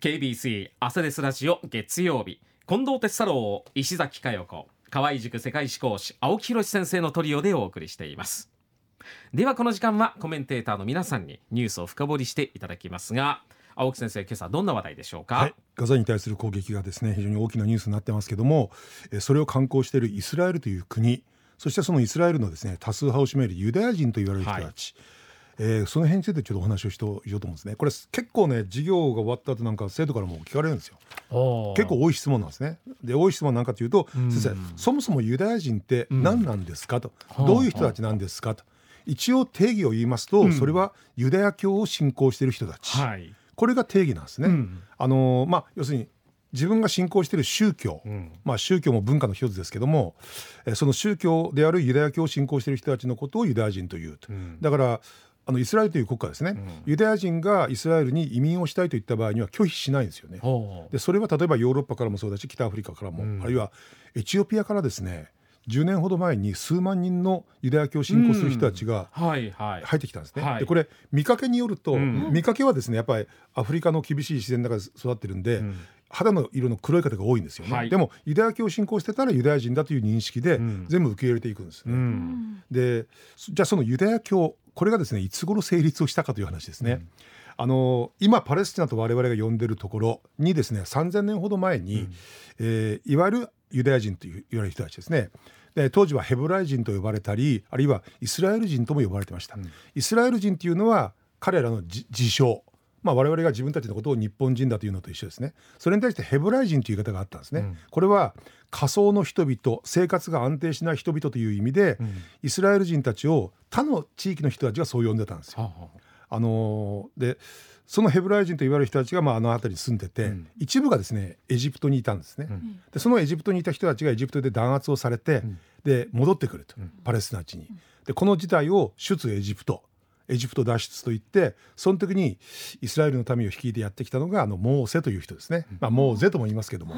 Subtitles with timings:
[0.00, 2.40] KBC アセレスラジオ月曜日。
[2.66, 4.66] 近藤哲太郎石崎佳代子。
[4.88, 8.50] 河合塾世界史講師青木宏先生のトリオでお送りしています。
[9.34, 13.42] ではこの時間はコメンテーターの皆さんにニュースを深掘りしていただきますが
[13.74, 18.70] 青木先生今朝どんな話題でしょうか、はい、ガザに対する攻撃がですね非常に大きなニュースになってますけども
[19.18, 21.24] それを観光しているイスラエルという国
[21.58, 25.19] そしてそのイスラエルのですね多数派を占めるユダヤ人と言われる人たち、はい
[25.62, 27.74] えー、その辺についてちょっとお話をしようと思うんですね。
[27.74, 30.96] これ結構ね授業が終わった後なんか生徒からも聞かれるんですよ。
[31.76, 32.78] 結構多い質問なんですね。
[33.04, 37.02] で多い質問なんかというと先生そもそもユダヤ人って何なんですか？
[37.02, 38.54] と、どういう人たちなんですか？
[38.54, 38.64] と。
[39.04, 44.48] 一応定義を言いますと、それはユダヤ教を信仰している人たち、はい、これが定義なんですね、
[44.98, 46.08] あのまあ要するに
[46.52, 50.16] 自分が信仰している宗教、うん、まあ、宗教も文化の一つですけども、
[50.66, 55.00] えその宗教であるユダヤ教を信仰している人たちのことをユダヤ人というと、うん、だから
[55.50, 60.40] あのイスラエルという国家ですね、うん、ユダヤ人がイスラエルに移民をしたいといった場合には拒否しないんですよね。
[60.90, 63.72] でそれは例えばヨーロッパからもそうだし北アフリカからも、うん、あるいは
[64.14, 65.30] エチオピアからですね
[65.68, 69.52] 10年ほど前に数万人のユダヤ教を信仰する人たちが入
[69.96, 70.42] ってきたんですね。
[70.42, 75.78] はいはい、でこれ見かけによると、うん、見かけはですねやっぱりアフリカの厳しい自然の中で育ってるんで、うん、
[76.10, 80.58] 肌の色の黒い方が多いんですよね、はい、でもユダヤ教を信仰してたらユダヤ人だという認識で
[80.88, 81.92] 全部受け入れていくんですね。
[81.94, 83.06] うん、で
[83.38, 86.92] じゃあそのユダヤ教これがですねいつ頃成立をしたかという話ですね。
[86.92, 87.08] うん、
[87.56, 92.14] あの今パレスチナと我々が呼んでるところにですね3,000年ほど前に、うん、
[92.58, 95.30] えー、いわゆるユダヤ人という言われる人たちですね。
[95.76, 102.64] で当時はヘブライ人と呼ばれたりあるいはイスラエル人とも呼ばれてました、うん、イスラエル人というのは彼らの自称
[103.02, 105.54] まあ、我々が自分たちのことを日本人だというのと一緒ですね。
[105.78, 108.34] それに対してヘブライ人という言い方があったんですね、うん、これは
[108.70, 115.62] 仮想の人々生活が安定しない人々という意味で、うん、イスラエル人たちを他の地域の人たちがそう呼んでたんですよ。
[115.62, 115.88] はあは
[116.28, 116.40] あ、あ。
[116.40, 117.38] のー、で
[117.86, 122.48] そのヘブライ人と言われる人たちがまああの辺りに住んでて、うん、一部がですねエジプトにいたんですね。
[122.92, 125.42] でそのエジプトにいた人たちがエジプトで弾圧をされて、
[125.82, 127.66] で戻ってくると、パレスチナ地に。
[128.06, 129.82] でこの事態を出エジプト
[130.30, 132.38] エジプト脱出といってその時に
[132.80, 136.94] イスラエルの民を率いてやってきたのがあのモーセという人ですね、まあ、モーゼとも言いますけども、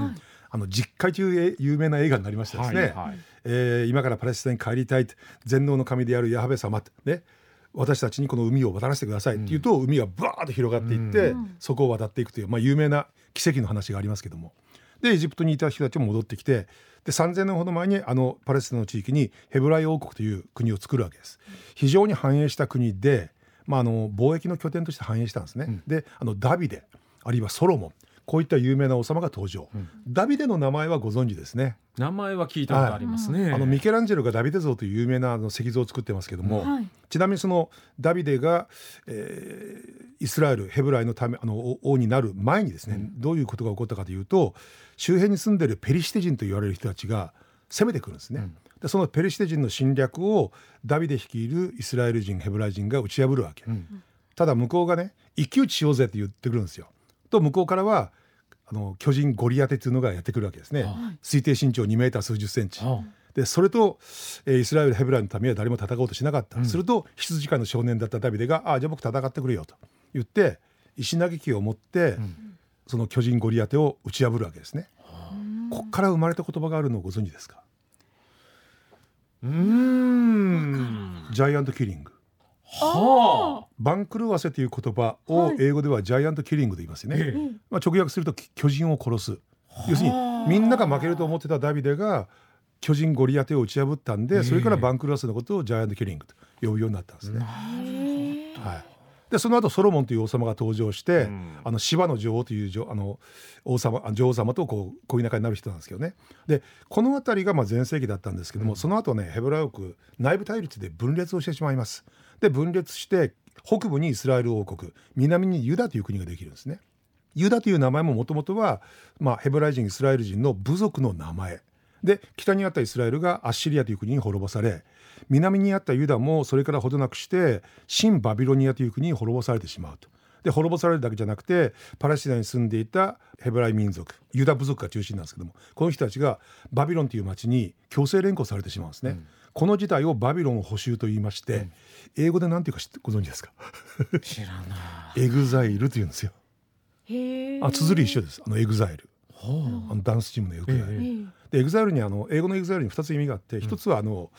[0.50, 5.06] あの実会という有名な映画になりましてですね、はいはい、えー、今からパレスチナに帰りたい
[5.44, 7.22] 全能の神であるヤハベ様ね
[7.74, 14.52] 私たちにこの海を渡らせてくださいって言うと、うん、海がバーッと広がっていって、うん、そこを渡っていくという、まあ、有名な奇跡の話がありますけども。
[15.00, 16.68] でエジプトにいた人たちも戻ってきて
[17.04, 21.38] で3,000年ほど前にあのパレスチナの地域にヘブライ王国という国を作るわけです。
[21.74, 23.30] 非常に繁栄した国で、
[23.66, 25.66] まあ、あの貿易の拠点として繁栄したんですね。
[25.68, 26.84] うん、であのダビデ
[27.24, 27.92] あるいはソロモン
[28.24, 31.76] こういった有名な王様が登場、うん、ダビデの名前はご存知ですね。
[31.98, 37.68] 名前は聞いたことありますね、はい、あのミケランジェロがダビデ像という有名なあの石像を作ってますけども、はい、ちなみにその
[38.00, 38.66] ダビデが、
[39.06, 44.54] えー、イスラエルヘブライのためあの王になる前にですね、うん、どういうことが起こったかというと
[44.96, 47.34] 周辺に住んでるペリシテ人と言われる人たちが
[47.68, 50.52] 攻めてくるんですね、うん、でそのペリシテ人の侵略を
[50.86, 54.02] ダビデ率いるイスラエル人ヘブライ人が打ち破るわけ、うん、
[54.34, 56.88] ただ向こうがね一騎打ちしようぜって言ってくるんですよ
[57.32, 58.12] と向こうからは
[58.66, 62.80] あの巨人ゴリアテっていうのがやってくるわけですね、はい、推定身長2メーター数十センチ、
[63.34, 63.98] でそれと、
[64.46, 69.74] えー、イスラエルヘブライのためは誰も戦おうとしなかった、うん、すると羊飼いの少年だったダビデが「ああじゃあ僕戦ってくれよ」と
[70.14, 70.60] 言って
[70.96, 74.88] 石投げ機を持って、うん、その巨人ゴリアテを打ち破るわけですね。
[75.70, 77.62] こっから生まれた言葉があるのをご存知ですか？
[79.42, 81.28] うん。
[81.32, 82.12] ジャイアントキリング。
[82.64, 87.32] はあ、番狂わせという言葉を英語ではジャイアントキリングと言いますよね、はい、
[87.70, 89.38] まあ、直訳すると巨人を殺す。
[89.88, 90.14] 要するに
[90.48, 92.28] みんなが負けると思ってたダビデが
[92.80, 97.40] 巨人ゴリアテを打ち破ったんでそれから番狂わせのことをジャイアントキリングと呼ぶようになったんですね。
[98.58, 98.92] はい。
[99.30, 103.18] でその後ソロモンという王様が登場して、うん、あの芝の女王というあの
[103.64, 106.14] 王様女王様とこう恋仲になる人なんですけどね。
[106.46, 112.04] でこの辺りがまあ全盛期だったんですけども、うん、その後ねヘブライ国内部対立で分裂をしてしまいます。
[112.40, 113.32] で分裂して
[113.64, 116.80] 北部にイスラエル王国南にユダという国ができるんですね。
[117.34, 118.82] ユダという名前ももともとは、
[119.18, 121.62] まあ、ヘブライ人イスラエル人の部族の名前
[122.04, 124.84] で北にあったイスラエルがアッシリアという国に滅ぼされ
[125.28, 130.08] 南にあったユダもそれから程なくして新バビロニアという国に滅ぼされてしまうと。
[130.42, 136.40] で滅ぼされるだけじゃなくてパレスチナに住んでいたヘブライ民族ユダ部族が中心なんですけどもこの人たちが
[136.72, 139.10] バビロンという町に強制連行されてしまうんですね。
[139.10, 141.72] うん、この事態をバビロン捕囚と言いまして、うん、
[142.16, 143.52] 英語で何ていうかご存知ですか？
[144.22, 144.52] 知らな
[145.16, 145.20] い。
[145.22, 146.32] exile というんですよ。
[147.62, 148.42] あ綴り一緒です。
[148.46, 149.08] あのエグザイル。
[149.44, 149.46] あ
[149.94, 151.26] のダンスチームのエグザイル。
[151.50, 154.30] でエグザイルにあの英語の exile に2つ意味があって一、つはあの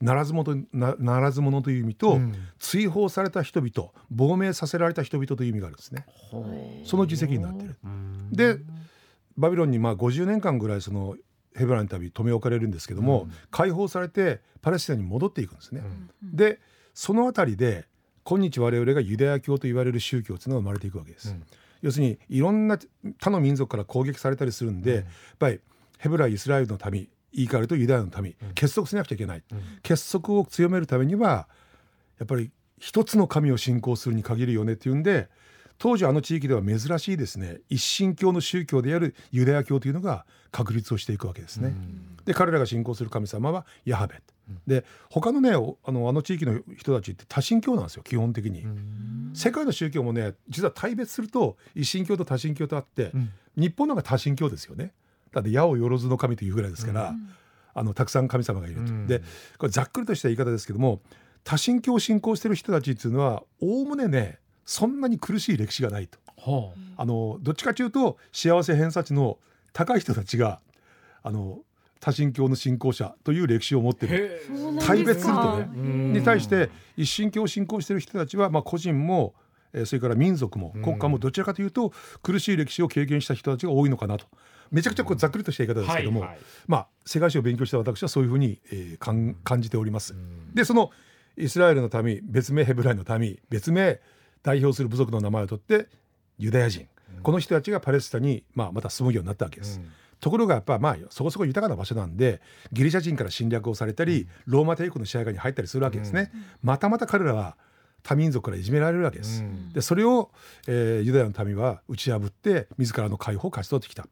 [0.00, 6.06] ならず者なならず者という意味と、うん、追放された人々亡命させられた人々という意味があるんですね。
[6.84, 7.76] その自責になってる。
[8.32, 8.58] で
[9.36, 11.16] バビロンにまあ50年間ぐらいその
[11.54, 15.82] ヘブライの民留め置かれるんですけども、解放されてパレスチナに戻っていくんですね。
[16.22, 16.60] で
[16.92, 17.86] その辺りで
[18.24, 21.34] 今日我々がユダヤ教と言われる宗教というのが生まれていくわけです。
[21.82, 22.78] 要するにいろんな
[23.18, 25.04] 他の民族から攻撃されたりするんで、やっ
[25.38, 25.60] ぱり
[25.98, 29.42] ヘブライイスラエルの民言い換えるとユダヤの民、結束しなくちゃいけない、
[29.82, 31.48] 結束を強めるためには
[32.18, 35.28] やっぱり一つの神を信仰するに限るよねっていうんで
[35.78, 41.74] 当時あの地域では珍しいですね一神教の宗教であるユダヤ教というのが確立をしていくわけですね。
[42.24, 44.22] で彼らが信仰する神様はヤハベ
[44.66, 45.52] で他のねあ
[45.92, 48.64] のあの地域の人たちって多神教なんですよ基本的に。
[49.34, 54.92] 世界の宗教もね実は大別すると一神教と多神教とあって、うん、日本のが多神教ですよね。
[55.32, 57.28] だって矢をよろずの神というぐらいですから、うん、
[57.74, 58.80] あのたくさん神様がいると。
[58.82, 59.22] うん、で
[59.58, 61.00] これざっくりとした言い方ですけども
[61.42, 66.18] 多神教を信仰してる人たちっていうのはおおむねねそんなに苦しい歴史がないと。
[66.38, 69.38] はあ、あのどっちかというと幸せ偏差値の
[69.72, 70.60] 高い人たちが
[71.22, 71.60] あの
[72.00, 74.42] 多神教の信仰者という歴史を持っている
[74.86, 76.18] 大別するとね。
[76.18, 79.34] に対して一神教を信仰している人たちは、まあ、個人も
[79.86, 84.26] それから民族も国家もどちらかというと苦しい歴史を経験した人たちが多いのかなと。
[84.70, 90.14] めちゃくちゃこうざっくりとした言い方ですけども、はいはい、まあ世界史を勉強した私はそういうふうに、えー、感じております。
[90.52, 90.90] でその
[91.36, 94.00] イスラエルの民別名ヘブライの民別名
[94.44, 95.88] 代表する部族の名前を取って
[96.38, 96.86] ユダヤ人、
[97.22, 99.80] この人たちがパレスチナに、まあ、また住むようになったわけです。
[100.20, 102.40] ところがやっぱまあそこそこ豊かな場所なんで
[102.72, 106.30] ギリシャ人から侵略をされたりローマ帝国の支配下に入ったりするわけですね。
[106.62, 107.56] またまた彼らは
[108.02, 109.44] 多民族からいじめられるわけです。
[109.72, 110.30] でそれを、
[110.66, 114.06] えー、ユダヤの民は打ち破って自らの解放を勝ち取ってきた。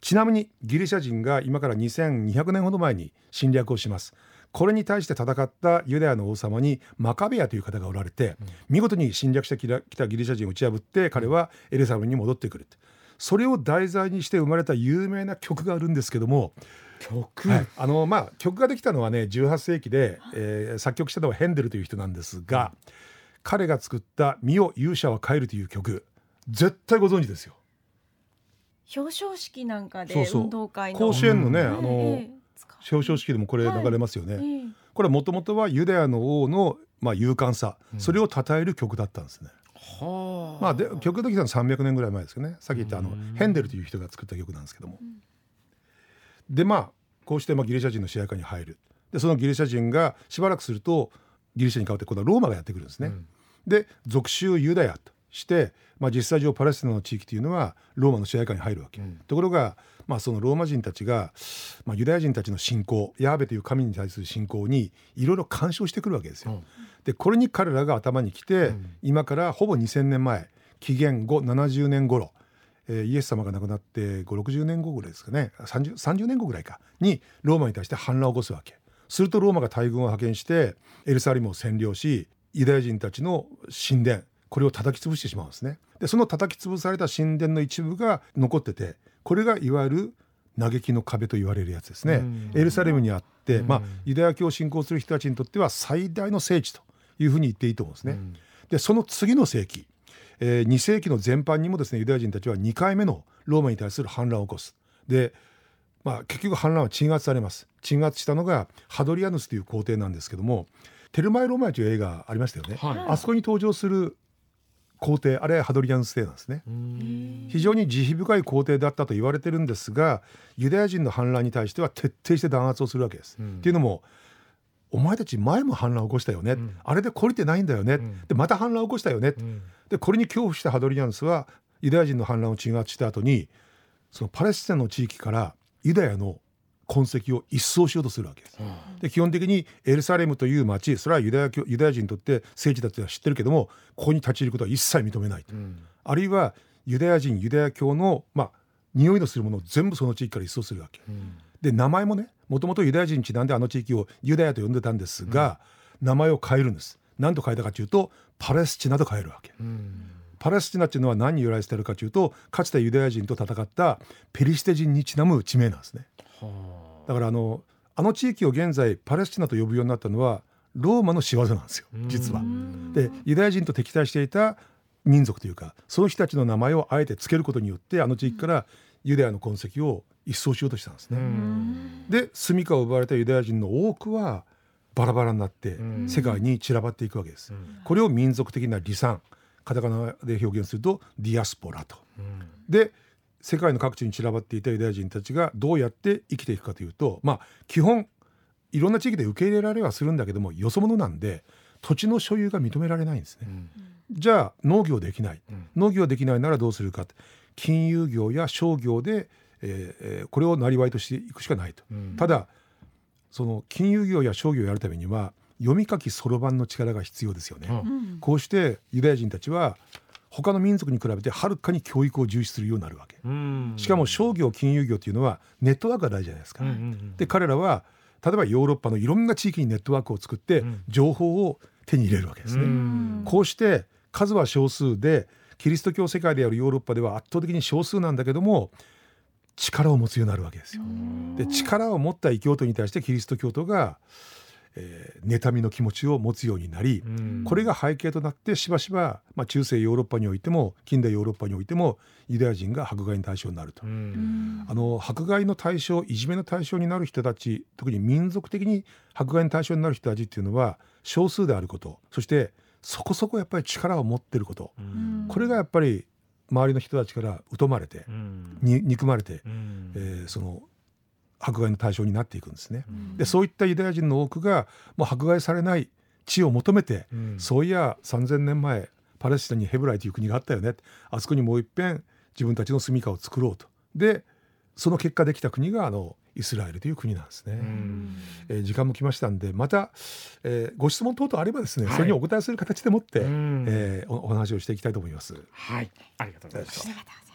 [0.00, 4.14] ちなみにギリシャ人が今から2200年ほど前に侵略をします。
[4.54, 8.36] これに対して戦ったユダヤの王様にマカベアという方がおられて、
[8.68, 12.66] 見事に侵略してきたギリシャ人を打ち破って彼はエルサレムに戻ってくる
[13.18, 16.52] それを題材にして生まれた有名な曲があるんですけども
[17.00, 22.72] 曲、はい、あのまあ曲ができたのはね18世紀で、えー、作曲したのはヘンデルという人なんですが、
[23.42, 26.04] 彼が作った「見よ勇者は帰る」という曲
[26.48, 27.56] 絶対ご存知ですよ。
[28.96, 30.98] 表彰式なんかで運動会の。
[30.98, 31.88] 甲子園のね、あの、
[32.20, 34.36] えー表彰式でもこれ流れますよね。
[34.36, 34.44] はい、
[34.92, 39.50] これはもともとはユダヤの王のまあ勇敢さ、うん、それを称える曲だったんですね。
[39.74, 42.56] はあ、まあで曲ができたの300年ぐらい前ですよね。
[42.60, 44.98] さっき言ったあのヘンデルという人が作った曲なんですけども。
[46.50, 46.90] でまあ
[47.24, 48.78] こうしてまあギリシャ人の支配下に入る。
[49.12, 51.10] でそのギリシャ人がしばらくすると
[51.56, 53.08] ギリシャに代わって今度はローマがやってくるんですね。
[53.08, 53.26] うん、
[53.66, 59.00] で属州ユダヤとして、まあ、実際上パレスチナの地域というのはローマの支配下に入るわけ。
[59.00, 59.76] うん、ところが
[60.06, 61.32] まあ、そのローマ人たちが、
[61.86, 66.52] まあ、ユダヤ人たちの信仰ヤーベという神に対する信仰にいろいろ干渉してくるわけですよ。
[66.52, 66.64] うん、
[67.04, 70.48] でこれに彼らが頭にきて、うん、今からほぼ2,000年前
[70.80, 72.32] 紀元後70年頃、
[72.88, 78.76] えー、イエス様が亡くなって560年後ぐらいですかね 30, 30年後ぐらいかにローマに対して反乱を起こすわけ。
[79.08, 80.74] するとローマが大軍を派遣して
[81.06, 83.46] エルサレムを占領しユダヤ人たちの
[83.88, 84.22] 神殿
[84.54, 85.80] これを叩き潰してしまうんですね。
[85.98, 90.14] でその叩き潰された神殿の一部が残っててこれがいわゆる
[90.56, 92.22] 嘆きの壁と言われるやつですね。
[92.54, 96.82] エルサレムにあって、まあ、ユダヤ教を信仰する人たちにとっては最大の聖地と
[97.18, 98.16] いうふうに言っていいと思うんですね。
[98.70, 99.88] でその次の世紀、
[100.38, 104.76] えー、2世紀の前半にもですねユダヤ人たちは2回目のローマに対する反乱を起こす。
[105.08, 105.34] で
[106.04, 110.68] まあ、結局反乱は鎮圧されます鎮圧したのがハドリアヌスという皇帝なんですけども
[111.12, 114.14] 「テルマエ・ロマエ」という映画ありましたよね、はい、あそこに登場する
[115.04, 116.62] 皇帝あれはハドリアンス帝なんですね。
[117.48, 120.22] 非常に慈悲深い皇帝だったと言われてるんですが
[120.56, 123.36] ユダヤ人の反乱に対しては徹底して弾圧をするわけです。
[123.36, 124.02] っていうのも
[124.90, 131.48] お前たち前も反乱を起こしたよね、うん、あれで懲りてないんだよね、うん、でまた反乱を起こしたよね、うん、でこれに恐怖したハドリアンスは
[131.82, 133.48] ユダヤ人の反乱を鎮圧した後に
[134.12, 136.38] そのパレスチナの地域からユダヤの
[136.86, 138.58] 痕跡を一掃しようとするわけです。
[139.00, 146.54] で基本的にエルサレムという町それはユダヤユダヤ人にとって聖地だとは知ってるけどもここに立ち入ることは一切認めないと、うん、あるいは
[146.86, 148.50] ユダヤ人ユダヤ教のまあ
[148.94, 151.00] 匂いのするものを全部その地域から一掃するわけ。
[151.08, 155.58] うん、で名前もねもともとユダヤ人にちなんであの地域をユダヤと呼んでたんですが、
[156.00, 156.98] うん、名前を変えるんです。
[157.18, 159.52] 何と変えたかというとパレスチナと変えるわけ。
[160.38, 163.98] パレスチナっていうのは何に由来してるかというとかつてユダヤ人と戦った
[164.32, 166.06] ペリシテ人にちなむ地名なんですね。
[166.40, 166.63] はあ
[167.06, 167.62] だからあの
[167.96, 170.42] あの地域を現在パレスチナと呼ぶようになったのは
[170.74, 172.42] ローマの仕業なんですよ実は。
[172.92, 174.56] でユダヤ人と敵対していた
[175.04, 178.66] 民族というかその人たちの名前をあえて付けることによってあの地域から
[179.04, 181.18] ユダヤの痕跡を一掃しようとしたんですね。
[182.08, 184.44] で住処を奪われたユダヤ人の多くは
[184.94, 187.52] バラバラになって世界に散らばっていくわけです。
[187.84, 189.20] これを民族的な離散
[189.64, 191.96] カタカナで表現するとディアスポラと。
[192.68, 192.92] で
[193.44, 198.06] 世界の各地に散らばっていたユダヤ人たちがどうやって生きていくかというとまあ基本
[198.72, 201.44] いろんな地域で受け入れられはするんだけどもよそ者なんで
[201.82, 203.46] 土地の所有が認められないんですね。
[203.46, 203.70] うん。
[204.10, 207.06] じゃあ農業できない、うん、農業できないならどうするか。
[207.54, 209.28] 金融業や商業で、
[209.60, 212.48] えー、これを生りとしていくしかないと、うん、ただ
[213.30, 219.76] その金融業や商業をやるためには読み書きそろばんの力が必要ですよね、うん、こうしてユダヤ人たちは
[220.36, 223.18] 他の民族に比べてはるかに教育を重視するようになるわけ、
[223.80, 226.64] しかも商業金融業っていうのはネットワークが大事じゃないですか、
[227.16, 227.84] で彼らは
[228.24, 232.64] 例えばヨーロッパのいろんな地域にネットワークを作って情報を手に入れるわけですね、
[233.24, 238.72] こうして数は少数でキリスト教世界であるヨーロッパでは圧倒的に少数なんだけども
[239.54, 240.82] 力を持つようになるわけですよ。
[241.36, 243.98] で力を持った異教徒に対してキリスト教徒が、
[244.76, 247.02] えー、妬みの気持ちを持つようになり
[247.44, 253.82] これが背景となってしばしば、まあ、中世ヨーロッパにおいても近代ヨーロッパにおいてもユダヤ人が迫害の対象になると。
[253.84, 262.52] あの迫害の対象いじめの対象になる人たち特に民族的に迫害の対象になる人たちっていうのは少数であることそして
[262.82, 264.72] そこそこやっぱり力を持ってること、
[265.28, 266.06] これがやっぱり
[266.50, 268.04] 周りの人たちから疎まれて、
[268.60, 269.40] に憎まれて、
[269.94, 270.62] えー、その
[271.44, 272.86] 迫害の対象になっていくんですね。
[273.16, 275.88] でそういったユダヤ人の多くがもう迫害されない
[276.24, 277.06] 地を求めて、
[277.38, 280.74] そういや3,000年前パレスチナにヘブライという国があったよね
[281.10, 282.02] あそこにもう一遍
[282.34, 283.66] 自分たちの住みかを作ろうと。
[283.94, 284.24] で
[284.76, 287.60] その結果できた国があのイスラエルという国なんですね。
[288.48, 289.92] えー、時間も来ましたんでまた、
[290.42, 295.34] えー、ご質問等々あればですね、はい、それにお答えする形でもって、えー、おお話をしていきたいと思います。
[295.52, 297.33] はい、ありがとうございました。